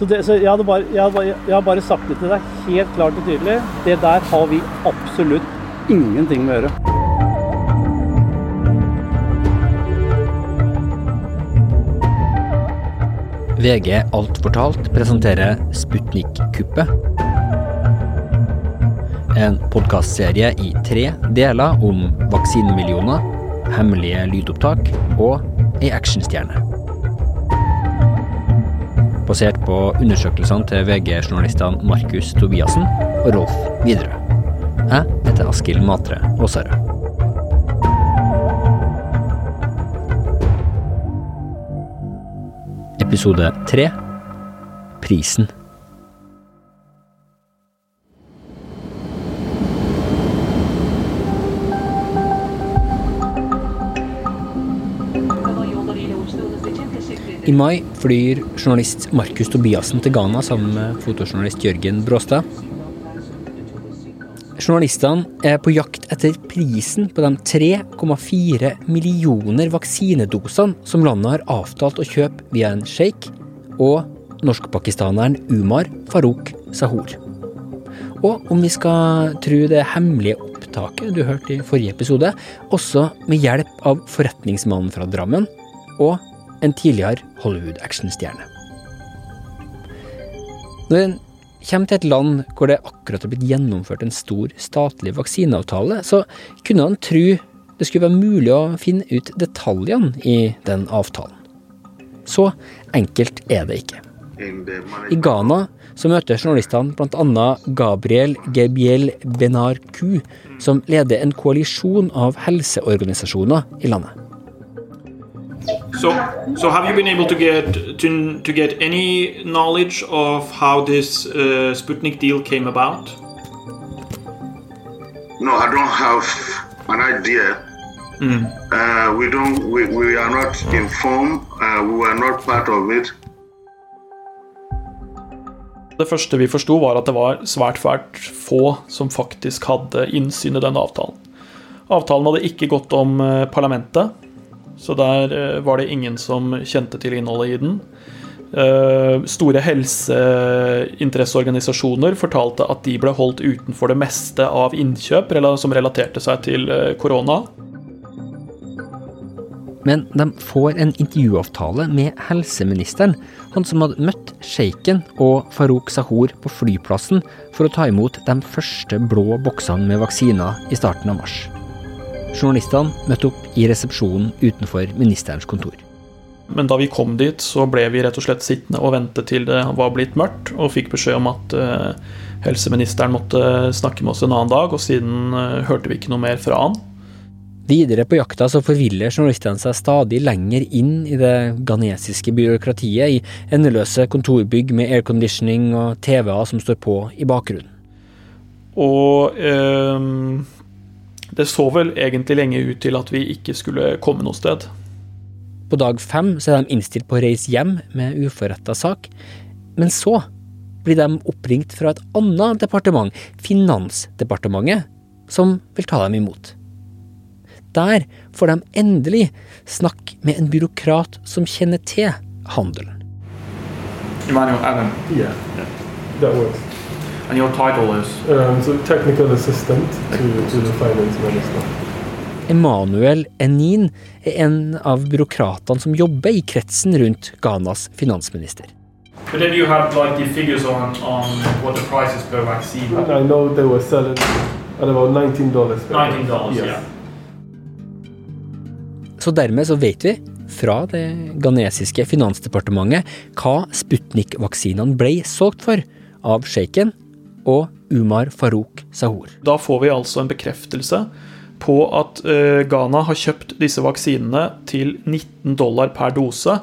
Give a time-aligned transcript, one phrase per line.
[0.00, 2.30] Så, det, så jeg, hadde bare, jeg, hadde bare, jeg har bare sagt det til
[2.32, 3.58] deg helt klart og tydelig.
[3.84, 6.72] Det der har vi absolutt ingenting med å gjøre.
[13.60, 16.88] VG Alt fortalt presenterer Sputnik-kuppet.
[19.36, 23.20] En podkastserie i tre deler om vaksinemillioner,
[23.76, 25.44] hemmelige lydopptak og
[25.84, 26.69] ei actionstjerne.
[29.30, 32.82] Basert på undersøkelsene til VG-journalistene Markus Tobiassen
[33.22, 33.52] og Rolf
[33.84, 34.18] Widerøe.
[34.90, 36.74] Jeg heter Askild Matre Aasarød.
[43.06, 43.86] Episode tre
[45.06, 45.46] Prisen.
[57.50, 62.46] I mai flyr journalist Markus Tobiassen til Ghana sammen med fotojournalist Jørgen Bråstad.
[64.60, 71.98] Journalistene er på jakt etter prisen på de 3,4 millioner vaksinedosene som landet har avtalt
[71.98, 73.32] å kjøpe via en sjeik,
[73.82, 74.06] og
[74.46, 77.18] norskpakistaneren Umar Farouk Sahur.
[78.22, 82.30] Og om vi skal tro det hemmelige opptaket du hørte i forrige episode,
[82.70, 85.50] også med hjelp av forretningsmannen fra Drammen
[85.98, 86.20] og
[86.62, 88.46] en tidligere Hollywood-actionstjerne.
[90.90, 91.18] Når en
[91.68, 96.24] kommer til et land hvor det akkurat har blitt gjennomført en stor statlig vaksineavtale, så
[96.66, 97.24] kunne han tro
[97.80, 101.36] det skulle være mulig å finne ut detaljene i den avtalen.
[102.28, 102.50] Så
[102.96, 104.02] enkelt er det ikke.
[104.40, 105.62] I Ghana
[105.96, 107.46] så møter journalistene bl.a.
[107.76, 110.20] Gabriel Gebiel Benar Ku,
[110.60, 114.19] som leder en koalisjon av helseorganisasjoner i landet.
[116.00, 116.08] So,
[116.56, 121.26] so have you been able to get to, to get any knowledge of how this
[121.26, 123.14] uh, Sputnik deal came about?
[125.40, 126.24] No, I don't have
[126.88, 127.62] an idea.
[128.20, 129.70] Uh, we don't.
[129.70, 131.46] We, we are not informed.
[131.60, 133.12] Uh, we were not part of it.
[135.98, 140.56] Det første vi forsto, var at det var svært svært få som faktisk hadde innsyn
[140.56, 141.16] i denne avtalen.
[141.92, 144.14] Avtalen hadde ikke gått om eh, parlamentet,
[144.80, 147.80] så der eh, var det ingen som kjente til innholdet i den.
[148.50, 156.20] Eh, Store helseinteresseorganisasjoner fortalte at de ble holdt utenfor det meste av innkjøp som relaterte
[156.22, 157.44] seg til eh, korona.
[159.88, 163.14] Men de får en intervjuavtale med helseministeren,
[163.54, 167.22] han som hadde møtt sjeiken og Farouk Sahor på flyplassen
[167.56, 171.59] for å ta imot de første blå boksene med vaksiner i starten av mars.
[172.36, 175.74] Journalistene møtte opp i resepsjonen utenfor ministerens kontor.
[176.54, 179.46] Men da vi kom dit, så ble vi rett og slett sittende og vente til
[179.46, 181.90] det var blitt mørkt, og fikk beskjed om at eh,
[182.46, 183.42] helseministeren måtte
[183.76, 186.64] snakke med oss en annen dag, og siden eh, hørte vi ikke noe mer fra
[186.64, 186.78] han.
[187.70, 191.34] Videre på jakta så forviller journalistene seg stadig lenger inn i det
[191.68, 197.70] ghanesiske byråkratiet, i endeløse kontorbygg med airconditioning og TV-er som står på i bakgrunnen.
[198.80, 200.10] Og eh,
[201.36, 204.66] det så vel egentlig lenge ut til at vi ikke skulle komme noe sted.
[205.70, 209.06] På dag fem så er de innstilt på å reise hjem med uforretta sak,
[209.78, 210.18] men så
[210.84, 213.12] blir de oppringt fra et annet departement,
[213.44, 214.88] Finansdepartementet,
[215.30, 216.54] som vil ta dem imot.
[217.76, 219.28] Der får de endelig
[219.68, 222.10] snakke med en byråkrat som kjenner til
[222.56, 223.04] handelen.
[224.28, 225.34] Emmanuel Allen, Yeah,
[226.20, 226.69] that works.
[227.30, 229.86] And your title is Um, so technical assistant
[230.16, 231.62] to, to the finance minister.
[232.48, 233.90] Emanuel Enin
[234.24, 238.66] er en av byråkratene som jobber i kretsen rundt Ghanas finansminister.
[239.30, 241.28] But then you have like the figures on, on
[241.62, 244.18] what the prices per vaccine And I know they were selling
[244.80, 245.82] at about nineteen dollars.
[245.90, 246.82] $19, yeah.
[249.18, 250.16] Så dermed så vet vi,
[250.48, 251.04] fra det
[251.44, 253.04] ghanesiske finansdepartementet,
[253.36, 255.82] hva Sputnik-vaksinene ble solgt for
[256.24, 256.92] av sjeiken
[257.48, 259.30] og Umar Farouk Sahur.
[259.44, 261.04] Da får vi altså en bekreftelse
[261.60, 266.56] på at eh, Ghana har kjøpt disse vaksinene til 19 dollar per dose,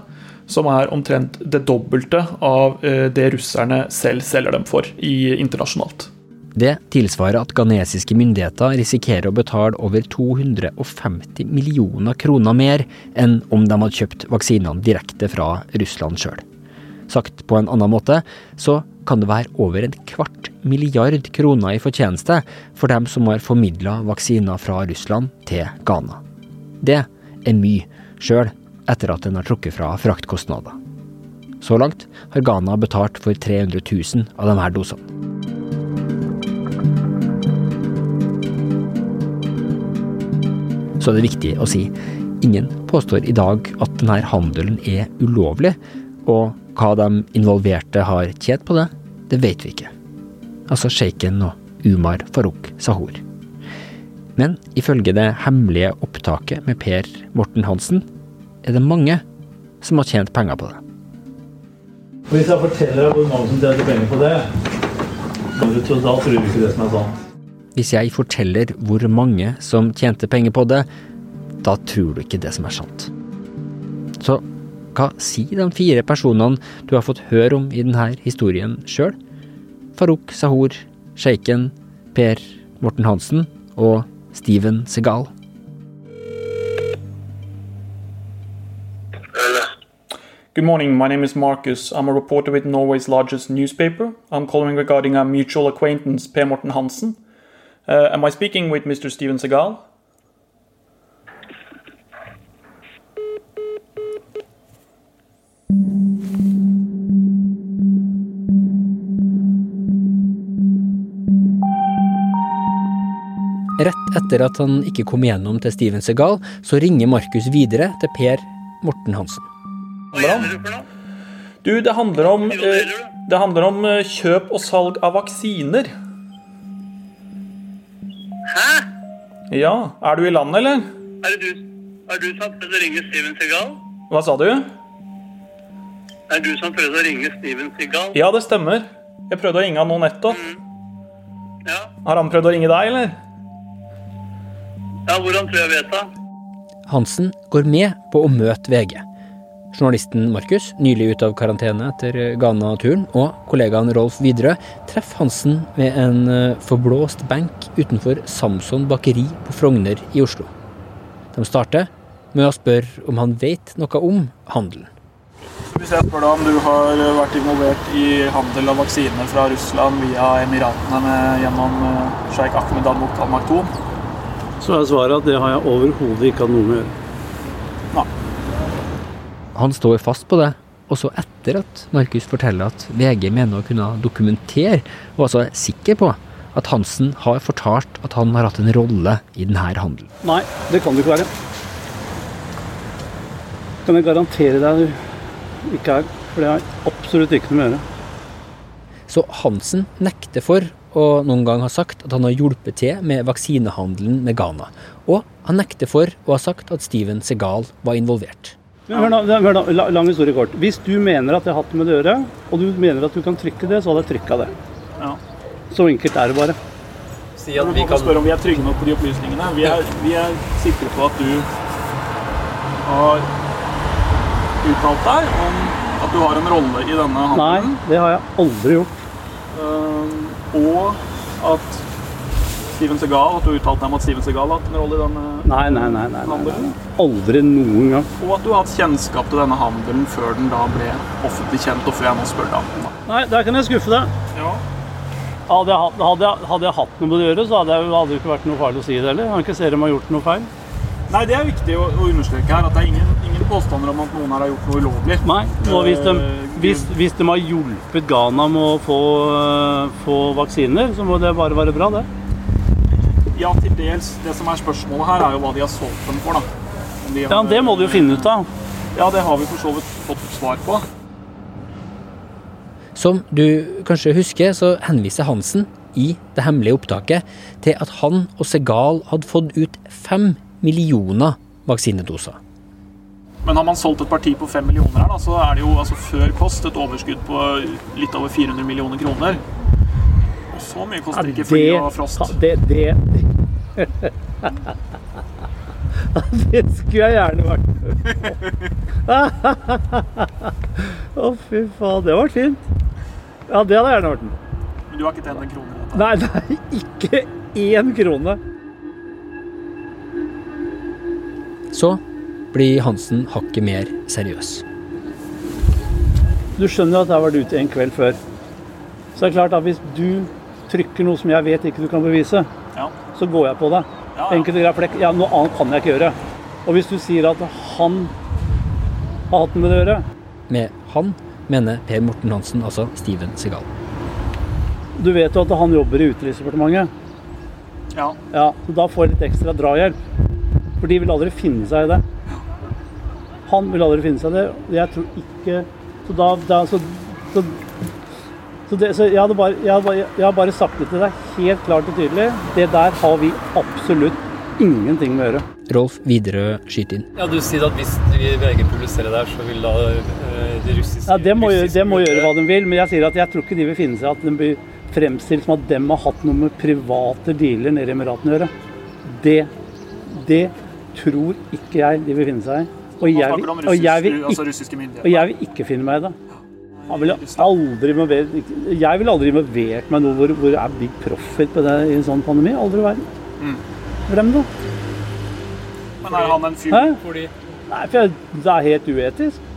[0.48, 6.10] som er omtrent det dobbelte av eh, det russerne selv selger dem for i, internasjonalt.
[6.58, 12.82] Det tilsvarer at ghanesiske myndigheter risikerer å betale over 250 millioner kroner mer
[13.14, 16.40] enn om de hadde kjøpt vaksinene direkte fra Russland sjøl.
[17.14, 18.24] Sagt på en annen måte,
[18.58, 22.42] så kan det være over en kvart milliard kroner i fortjeneste
[22.78, 26.22] for dem som har formidla vaksiner fra Russland til Ghana.
[26.82, 27.88] Det er mye,
[28.20, 28.52] sjøl
[28.88, 30.76] etter at en har trukket fra fraktkostnader.
[31.62, 35.04] Så langt har Ghana betalt for 300 000 av her dosene.
[41.02, 41.86] Så er det viktig å si
[42.44, 45.74] ingen påstår i dag at denne handelen er ulovlig,
[46.28, 48.90] og hva de involverte har tjent på det,
[49.32, 49.97] det vet vi ikke.
[50.68, 53.16] Altså sjeiken og Umar Farouk Sahor.
[54.38, 58.04] Men ifølge det hemmelige opptaket med Per Morten Hansen,
[58.64, 59.20] er det mange
[59.82, 60.82] som har tjent penger på det.
[62.28, 64.34] Hvis jeg forteller deg hvor mange som tjener penger på det,
[65.58, 67.24] da tror du ikke det som er sant.
[67.78, 70.84] Hvis jeg forteller hvor mange som tjente penger på det,
[71.66, 73.08] da tror du ikke det som er sant.
[74.22, 74.40] Så
[74.98, 76.58] hva sier de fire personene
[76.90, 79.14] du har fått høre om i denne historien sjøl?
[79.98, 80.70] Farouk Sahor,
[81.16, 81.72] sjeiken,
[82.14, 82.36] Per
[82.82, 85.26] Morten Hansen og Steven Segal.
[90.54, 90.96] Good morning.
[90.96, 91.92] My name is Marcus.
[91.92, 94.14] I'm a reporter with Norway's largest newspaper.
[94.32, 97.16] I'm calling regarding a mutual acquaintance, Per Morten Hansen.
[97.88, 99.10] Uh, am I speaking with Mr.
[99.12, 99.80] Steven Segal?
[114.18, 118.44] Etter at han ikke kom igjennom til Steven Segal, så ringer Markus videre til Per
[118.86, 119.44] Morten Hansen.
[121.66, 122.92] Du, det handler om, eh,
[123.30, 125.90] det handler om eh, kjøp og salg av vaksiner.
[128.54, 128.70] Hæ?
[129.58, 129.74] Ja,
[130.04, 130.86] er du i landet, eller?
[131.28, 131.66] Er det du,
[132.12, 133.74] er du som prøvde å ringe Steven Segal?
[134.12, 134.48] Hva sa du?
[136.32, 138.16] Er du som prøvde å ringe Steven Segal?
[138.16, 138.86] Ja, det stemmer.
[139.32, 140.40] Jeg prøvde å ringe han nå nettopp.
[141.68, 141.80] Ja.
[142.08, 143.16] Har han prøvd å ringe deg, eller?
[145.08, 146.06] Ja, hvordan tror jeg vet det?
[146.88, 149.00] Hansen går med på å møte VG.
[149.78, 154.56] Journalisten Markus, nylig ute av karantene etter Ghana-turen, og kollegaen Rolf Widerøe
[154.90, 160.48] treffer Hansen ved en eh, forblåst benk utenfor Samson bakeri på Frogner i Oslo.
[161.36, 161.92] De starter
[162.34, 164.24] med å spørre om han vet noe om
[164.56, 164.88] handelen.
[165.78, 170.02] Hvis jeg spør deg om du har vært involvert i handel av vaksiner fra Russland
[170.08, 173.70] via Emiratene med, gjennom eh, sjeik Ahmed al-Mut al-Maktoum,
[174.68, 176.96] Så er svaret at det har jeg overhodet ikke hatt noe med å gjøre.
[177.96, 178.08] Nei.
[179.58, 180.50] Han står fast på det,
[180.92, 184.82] også etter at Markus forteller at VG mener å kunne dokumentere,
[185.16, 186.12] og altså er sikker på,
[186.60, 190.12] at Hansen har fortalt at han har hatt en rolle i denne handelen.
[190.28, 190.42] Nei,
[190.74, 191.28] det kan det ikke være.
[193.88, 196.10] Kan jeg garantere deg du ikke er.
[196.34, 197.94] For det har absolutt ikke noe med å gjøre.
[199.08, 200.68] Så Hansen nekter for
[200.98, 204.70] å noen gang har sagt at han har hjulpet til med vaksinehandelen med Ghana.
[205.08, 208.56] Og han nekter for å ha sagt at Steven Segal var involvert.
[208.88, 210.54] Men hør nå, hør nå, lang historie kort.
[210.62, 212.16] Hvis du mener at jeg har hatt med det å gjøre,
[212.50, 214.48] og du mener at du kan trykke det, så hadde jeg trykka det.
[215.02, 215.12] Ja.
[215.76, 216.56] Så enkelt er det bare.
[217.38, 219.50] Si at vi kan spørre om vi er trygge nok på de opplysningene.
[219.60, 220.32] Vi er, vi er
[220.64, 221.30] sikre på at du
[222.88, 223.22] har
[224.72, 225.60] uttalt deg om
[225.98, 227.70] at du har en rolle i denne handelen.
[227.76, 228.98] Nei, det har jeg aldri gjort.
[229.58, 230.16] eh,
[230.56, 230.96] og
[231.54, 231.84] at
[232.78, 235.02] Steven Segal, at du uttalte deg om at Steven Segal har hatt en rolle i
[235.02, 236.04] denne Nei, nei, nei.
[236.06, 236.74] nei, nei, handelen.
[237.02, 238.10] Aldri noen gang.
[238.28, 240.92] Og at du har hatt kjennskap til denne handelen før den da ble
[241.26, 242.86] offentlig kjent, og før jeg nå spør deg om den.
[242.86, 242.92] da.
[243.10, 244.20] Nei, der kan jeg skuffe deg.
[244.38, 244.52] Ja.
[245.48, 247.92] Hadde jeg, hadde, jeg, hadde jeg hatt noe med det å gjøre, så hadde jeg
[248.04, 249.24] aldri ikke vært noe farlig å si det heller.
[249.26, 250.48] Jeg kan ikke se om jeg har gjort noe feil.
[251.16, 253.14] Nei, det er viktig å, å understreke her, at det er ingen,
[253.50, 255.18] påstander om at noen her har gjort noe ulovlig.
[255.30, 259.00] Nei, og hvis de, Eh, hvis, hvis de har hjulpet Ghana med å få,
[259.38, 262.06] øh, få vaksiner, så må det bare være bra, det.
[263.38, 264.16] Ja, til dels.
[264.24, 266.42] Det som er spørsmålet her, er jo hva de har solgt dem for, da.
[267.14, 268.46] De har, Ja, Det må du jo finne ut av.
[268.98, 270.82] Ja, det har vi for så vidt fått svar på.
[272.98, 277.24] Som du kanskje husker, så henviser Hansen i det hemmelige opptaket
[277.62, 280.36] til at han og Segal hadde fått ut fem
[280.66, 281.38] millioner
[281.68, 282.47] vaksinedoser.
[283.48, 285.70] Men har man solgt et parti på 5 millioner her, da, så er det jo
[285.80, 287.64] altså, før kost et overskudd på
[287.96, 289.38] litt over 400 millioner kroner.
[290.52, 292.20] Og så mye koster ikke fly og frost.
[292.42, 293.24] det, det, det.
[296.52, 297.66] det skulle jeg gjerne vært
[301.16, 302.04] Å, fy faen.
[302.04, 302.58] Det var fint.
[303.48, 304.36] Ja, det hadde jeg gjerne vært med.
[304.90, 305.96] Men du har ikke tjent en krone dette.
[306.04, 306.44] Nei, nei,
[306.82, 307.18] ikke
[307.64, 308.34] én krone.
[311.78, 311.90] Så
[312.58, 314.50] blir Hansen hakket mer seriøs.
[316.58, 318.16] Du skjønner at jeg har vært ute en kveld før.
[319.14, 320.24] Så det er klart at hvis du
[320.72, 322.44] trykker noe som jeg vet ikke du kan bevise,
[322.76, 322.90] Ja.
[323.18, 323.84] så går jeg på det.
[324.18, 324.30] Ja, ja.
[324.38, 325.00] Enkelt og greit flekk.
[325.02, 326.12] Ja, noe annet kan jeg ikke gjøre.
[326.68, 327.38] Og hvis du sier at
[327.78, 328.08] han
[329.32, 330.04] har hatt med det å gjøre,
[330.50, 331.14] Med han
[331.50, 333.64] mener Per Morten Hansen, altså Steven Segal.
[335.04, 336.90] Du vet jo at han jobber i Utenriksdepartementet.
[337.98, 338.14] Ja.
[338.34, 339.96] Ja, så da får jeg litt ekstra drahjelp.
[340.80, 342.02] For de vil aldri finne seg i det.
[343.52, 344.46] Han vil aldri finne seg det.
[344.76, 345.64] Jeg tror ikke
[346.08, 346.80] Så da, da så,
[347.34, 347.44] så,
[348.70, 351.04] så, det, så jeg, hadde bare, jeg, hadde bare, jeg har bare sagt det til
[351.04, 352.30] deg helt klart og tydelig.
[352.56, 354.24] Det der har vi absolutt
[354.64, 355.44] ingenting med å gjøre.
[355.76, 357.06] Rolf Widerøe skyter inn.
[357.20, 359.98] Ja, Du sier at hvis VG publiserer der, så vil da det
[360.66, 362.94] de russiske Ja, det må, gjøre, russiske det må gjøre hva de vil, men jeg
[362.94, 364.56] sier at jeg tror ikke de vil finne seg at den blir
[364.96, 368.50] fremstilt som at de har hatt noe med private dealer nede i Emiratene å gjøre.
[369.26, 369.40] Det,
[370.30, 370.44] det
[370.98, 372.87] tror ikke jeg de vil finne seg i.
[372.98, 376.14] Og jeg, vil, og, jeg vil ikke, og jeg vil ikke finne meg i det.
[376.88, 380.94] Han ville aldri involvert, jeg ville aldri involvert meg i noe hvor, hvor er big
[381.04, 382.56] profit på det i en sånn pandemi.
[382.56, 383.58] Aldri i verden.
[384.08, 384.46] Glem det.
[386.06, 386.86] Men er han en fyr Hæ?
[387.04, 387.28] Fordi
[387.68, 389.48] Nei, for jeg, det er helt uetisk.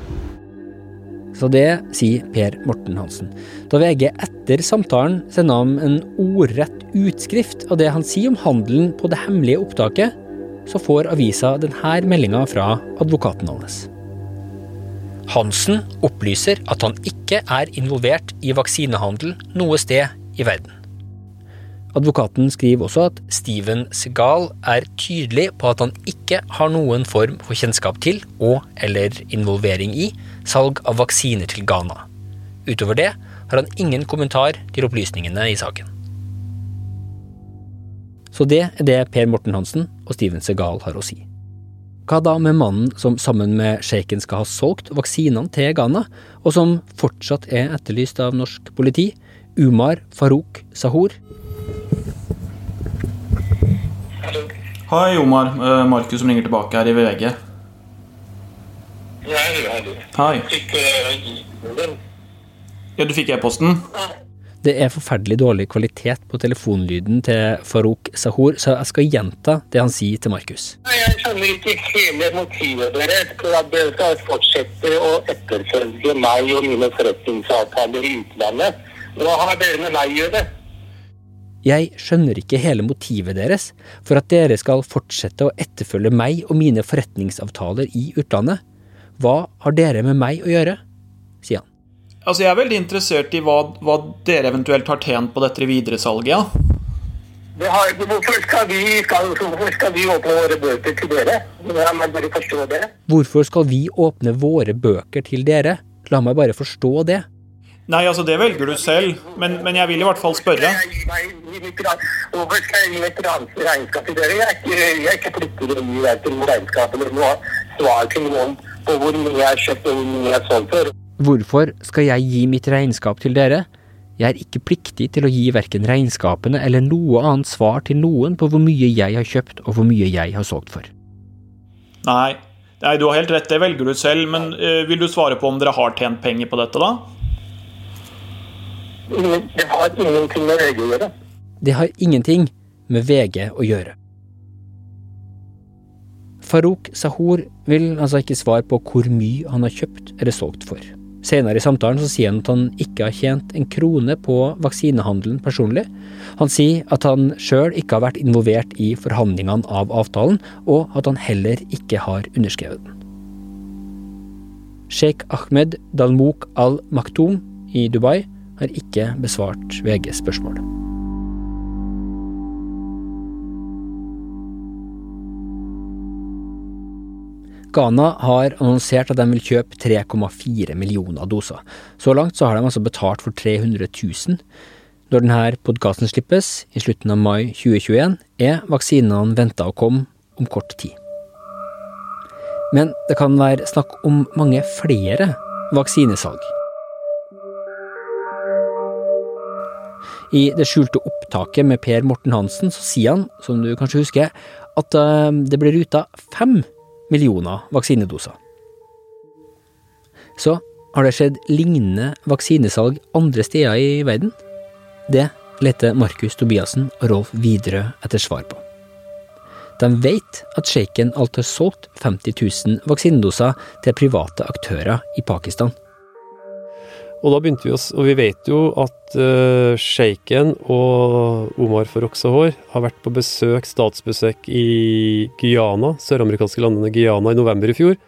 [1.38, 3.28] Så det sier Per Morten Hansen.
[3.70, 8.90] Da VG etter samtalen sender ham en ordrett utskrift av det han sier om handelen
[8.98, 10.18] på det hemmelige opptaket,
[10.68, 13.86] så får avisa denne meldinga fra advokaten hans.
[15.30, 20.72] Hansen opplyser at han ikke er involvert i vaksinehandel noe sted i verden.
[21.98, 27.38] Advokaten skriver også at Steven Segal er tydelig på at han ikke har noen form
[27.42, 30.12] for kjennskap til og eller involvering i
[30.46, 32.06] salg av vaksiner til Ghana.
[32.70, 33.10] Utover det
[33.50, 35.89] har han ingen kommentar til opplysningene i saken.
[38.40, 41.18] Så det er det Per Morten Hansen og Steven Segal har å si.
[42.08, 46.06] Hva da med mannen som sammen med sjeiken skal ha solgt vaksinene til Ghana,
[46.40, 49.10] og som fortsatt er etterlyst av norsk politi?
[49.60, 51.12] Umar Farouk Sahur?
[54.88, 55.52] Hei, Omar.
[55.60, 57.28] Eh, Markus som ringer tilbake her i VG.
[59.28, 59.92] Ja, hei du.
[60.16, 60.32] Hei.
[60.48, 61.92] Fikk eh.
[62.96, 63.82] Ja, du fikk e-posten?
[64.60, 69.80] Det er forferdelig dårlig kvalitet på telefonlyden til Farouk Sahur, så jeg skal gjenta det
[69.80, 70.74] han sier til Markus.
[70.84, 76.68] Jeg skjønner ikke hele motivet deres for at dere skal fortsette å etterfølge meg og
[76.68, 78.82] mine forretningsavtaler i utlandet.
[79.16, 80.44] Hva har dere med meg å gjøre?
[81.64, 83.70] Jeg skjønner ikke hele motivet deres
[84.04, 88.60] for at dere skal fortsette å etterfølge meg og mine forretningsavtaler i utlandet.
[89.20, 90.76] Hva har dere med meg å gjøre?
[91.40, 91.69] sier han.
[92.26, 93.94] Altså, Jeg er veldig interessert i hva, hva
[94.28, 96.28] dere eventuelt har tjent på dette videresalget.
[96.34, 96.42] Ja.
[97.60, 101.40] Det har, hvorfor, skal vi, skal, hvorfor skal vi åpne våre bøker til dere?
[101.68, 102.80] La meg bare forstå det.
[103.12, 105.74] Hvorfor skal vi åpne våre bøker til dere?
[106.12, 107.18] La meg bare forstå det.
[107.90, 110.70] Nei, altså, det velger du selv, men, men jeg vil i hvert fall spørre.
[112.30, 114.36] Hvorfor skal jeg gi et rans- regnskap til dere?
[114.38, 117.32] Jeg er ikke, jeg er ikke pliktig til å gi verken regnskap eller noe
[117.80, 120.76] svar til noen på hvor mye jeg har kjøpt og hvor mye jeg har solgt
[120.76, 120.92] for.
[121.20, 123.66] Hvorfor skal jeg gi mitt regnskap til dere?
[124.20, 128.36] Jeg er ikke pliktig til å gi verken regnskapene eller noe annet svar til noen
[128.40, 130.84] på hvor mye jeg har kjøpt og hvor mye jeg har solgt for.
[132.08, 132.36] Nei,
[132.80, 135.48] nei du har helt rett, det velger du selv, men uh, vil du svare på
[135.48, 136.90] om dere har tjent penger på dette, da?
[139.10, 141.10] Det har ingenting med VG å gjøre.
[141.60, 142.46] Det har ingenting
[142.88, 143.96] med VG å gjøre.
[146.50, 150.80] Farouk Sahor vil altså ikke svare på hvor mye han har kjøpt eller solgt for.
[151.26, 155.40] Senere i samtalen så sier han at han ikke har tjent en krone på vaksinehandelen
[155.44, 155.84] personlig.
[156.40, 161.10] Han sier at han sjøl ikke har vært involvert i forhandlingene av avtalen, og at
[161.10, 162.96] han heller ikke har underskrevet den.
[164.90, 167.38] Sheikh Ahmed Dalmouk Al Maktoum
[167.76, 168.24] i Dubai
[168.58, 170.79] har ikke besvart VGs spørsmål.
[177.70, 181.60] Ghana har annonsert at de vil kjøpe 3,4 millioner doser.
[182.02, 184.38] Så langt så har de altså betalt for 300 000.
[185.10, 190.06] Når denne podkasten slippes, i slutten av mai 2021, er vaksinene venta å komme
[190.38, 190.96] om kort tid.
[192.74, 195.32] Men det kan være snakk om mange flere
[195.74, 196.42] vaksinesalg.
[200.34, 204.30] I det skjulte opptaket med Per Morten Hansen så sier han, som du kanskje husker,
[204.78, 206.60] at eh, det blir ruta fem
[207.10, 208.34] millioner vaksinedoser.
[210.40, 210.56] Så
[210.94, 214.32] har det skjedd lignende vaksinesalg andre steder i verden?
[215.12, 215.28] Det
[215.60, 218.58] leter Markus Tobiassen og Rolf Widerøe etter svar på.
[219.80, 222.34] De vet at sjeiken alt har solgt 50
[222.66, 225.72] 000 vaksinedoser til private aktører i Pakistan.
[227.20, 232.16] Og da begynte vi oss, og vi vet jo at uh, sjeiken og Omar Farouk
[232.16, 237.98] Sahor har vært på besøk, statsbesøk i Guyana, søramerikanske landene Guyana, i november i fjor.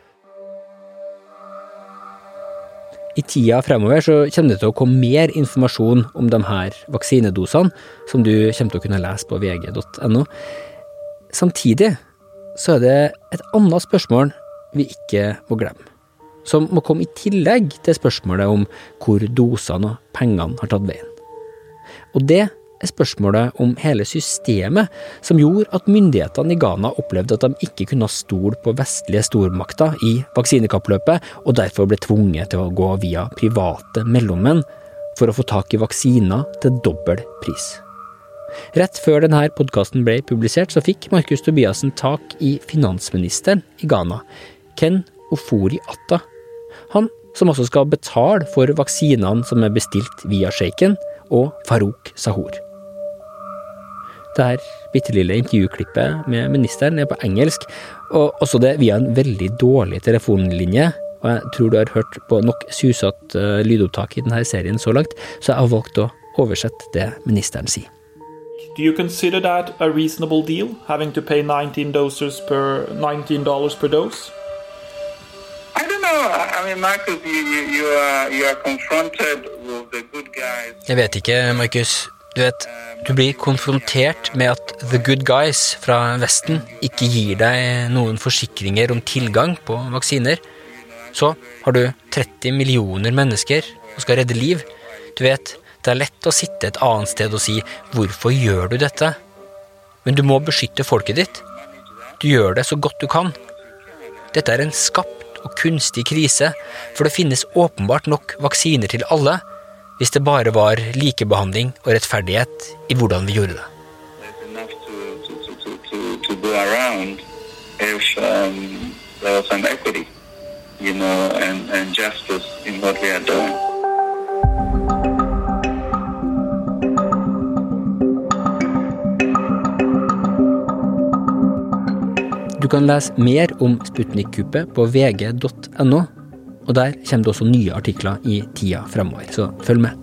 [3.13, 7.69] I tida fremover så kommer det til å komme mer informasjon om de her vaksinedosene,
[8.09, 10.25] som du kommer til å kunne lese på vg.no.
[11.37, 11.93] Samtidig
[12.57, 12.99] så er det
[13.37, 14.33] et annet spørsmål
[14.73, 15.92] vi ikke må glemme,
[16.49, 18.67] som må komme i tillegg til spørsmålet om
[19.03, 21.09] hvor dosene og pengene har tatt veien.
[22.17, 22.45] Og det
[22.83, 24.91] er spørsmålet om hele systemet
[25.25, 29.95] som gjorde at myndighetene i Ghana opplevde at de ikke kunne stole på vestlige stormakter
[30.09, 34.65] i vaksinekappløpet, og derfor ble tvunget til å gå via private mellommenn
[35.19, 37.73] for å få tak i vaksiner til dobbel pris.
[38.77, 44.21] Rett før denne podkasten ble publisert, så fikk Markus Tobiassen tak i finansministeren i Ghana,
[44.77, 45.01] Ken
[45.33, 46.21] Ofori Atta.
[46.97, 50.99] Han som også skal betale for vaksinene som er bestilt via sjeiken,
[51.33, 52.53] og Farouk Sahur.
[54.37, 57.65] Dette bitte lille intervjuklippet med ministeren er på engelsk,
[58.13, 60.91] og også det via en veldig dårlig telefonlinje.
[61.23, 64.93] Og jeg tror du har hørt på nok susete uh, lydopptak i denne serien så
[64.93, 66.09] langt, så jeg har valgt å
[66.41, 67.89] oversette det ministeren sier.
[68.77, 73.77] Do you consider that a reasonable deal, having to pay 19 doses per 19 dollars
[73.77, 74.33] per dose?
[75.77, 76.21] I don't know.
[76.57, 80.75] I mean, Marcus, you, you, you, are, you are confronted with the good guys.
[80.89, 82.09] Jeg vet ikke, Markus.
[82.37, 82.67] Du vet,
[83.07, 88.95] du blir konfrontert med at the good guys fra Vesten ikke gir deg noen forsikringer
[88.95, 90.41] om tilgang på vaksiner.
[91.13, 91.83] Så har du
[92.15, 94.65] 30 millioner mennesker og skal redde liv.
[95.19, 97.61] Du vet, det er lett å sitte et annet sted og si
[97.93, 99.15] 'hvorfor gjør du dette'?
[100.05, 101.43] Men du må beskytte folket ditt.
[102.23, 103.35] Du gjør det så godt du kan.
[104.33, 106.53] Dette er en skapt og kunstig krise,
[106.97, 109.41] for det finnes åpenbart nok vaksiner til alle
[109.99, 113.69] hvis det bare var likebehandling og rettferdighet i hvordan vi gjorde det.
[118.13, 120.07] Um, there was an equity,
[120.81, 123.72] you know, and, and justice in what we are doing.
[132.63, 135.97] Du kan lese mer om Sputnik-kuppet på vg.no,
[136.63, 139.99] og der kommer det også nye artikler i tida fremover, så følg med.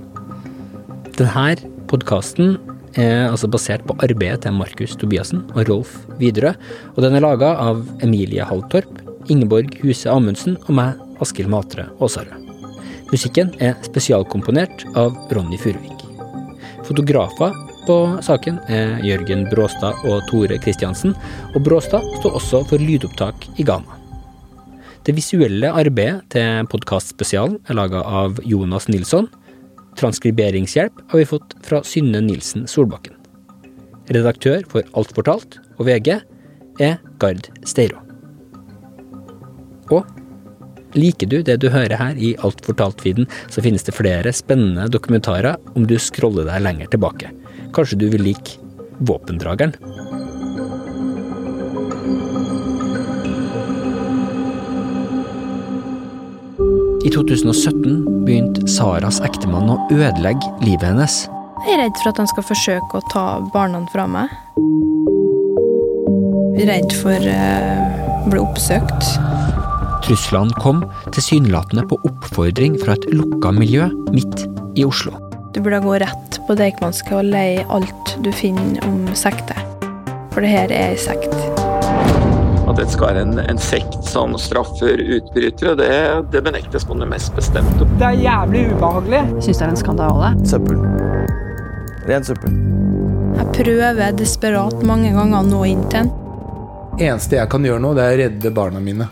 [1.15, 1.53] Denne
[1.87, 2.57] podkasten
[2.99, 6.51] er altså basert på arbeidet til Markus Tobiassen og Rolf Widerøe,
[6.97, 8.91] og den er laga av Emilie Halltorp,
[9.31, 12.51] Ingeborg Huse Amundsen og meg, Askild Matre Aasarød.
[13.13, 16.03] Musikken er spesialkomponert av Ronny Furuvik.
[16.83, 17.55] Fotografer
[17.89, 21.15] på saken er Jørgen Bråstad og Tore Kristiansen,
[21.55, 23.97] og Bråstad står også for lydopptak i Ghana.
[25.07, 29.25] Det visuelle arbeidet til podkastspesialen er laga av Jonas Nilsson.
[29.97, 33.15] Transkriberingshjelp har vi fått fra Synne Nilsen Solbakken.
[34.13, 36.19] Redaktør for Alt fortalt og VG
[36.83, 38.03] er Gard Steiro.
[39.89, 40.05] Og
[40.93, 45.57] liker du det du hører her i Alt fortalt-feeden, så finnes det flere spennende dokumentarer
[45.73, 47.33] om du scroller deg lenger tilbake.
[47.73, 48.57] Kanskje du vil like
[48.99, 49.75] Våpendrageren?
[57.05, 61.21] I 2017 begynte Saras ektemann å ødelegge livet hennes.
[61.63, 64.33] Jeg er redd for at han skal forsøke å ta barna fra meg.
[66.57, 69.13] Jeg er redd for uh, å bli oppsøkt.
[70.03, 74.47] Truslene kom tilsynelatende på oppfordring fra et lukka miljø midt
[74.79, 75.28] i Oslo.
[75.59, 79.57] Du burde gå rett på Deichmanske og leie alt du finner om sekter.
[80.31, 81.33] For det her er ei sekt.
[82.63, 85.89] At det skal være en, en sekt som straffer utbrytere, det,
[86.31, 87.89] det benektes på det mest bestemte.
[87.99, 89.19] Det er jævlig ubehagelig.
[89.33, 90.31] Jeg syns det er en skandale.
[90.47, 90.79] Søppel.
[92.07, 92.55] Ren søppel.
[93.41, 96.13] Jeg prøver desperat mange ganger å nå inn til den.
[97.03, 99.11] Eneste jeg kan gjøre nå, det er å redde barna mine.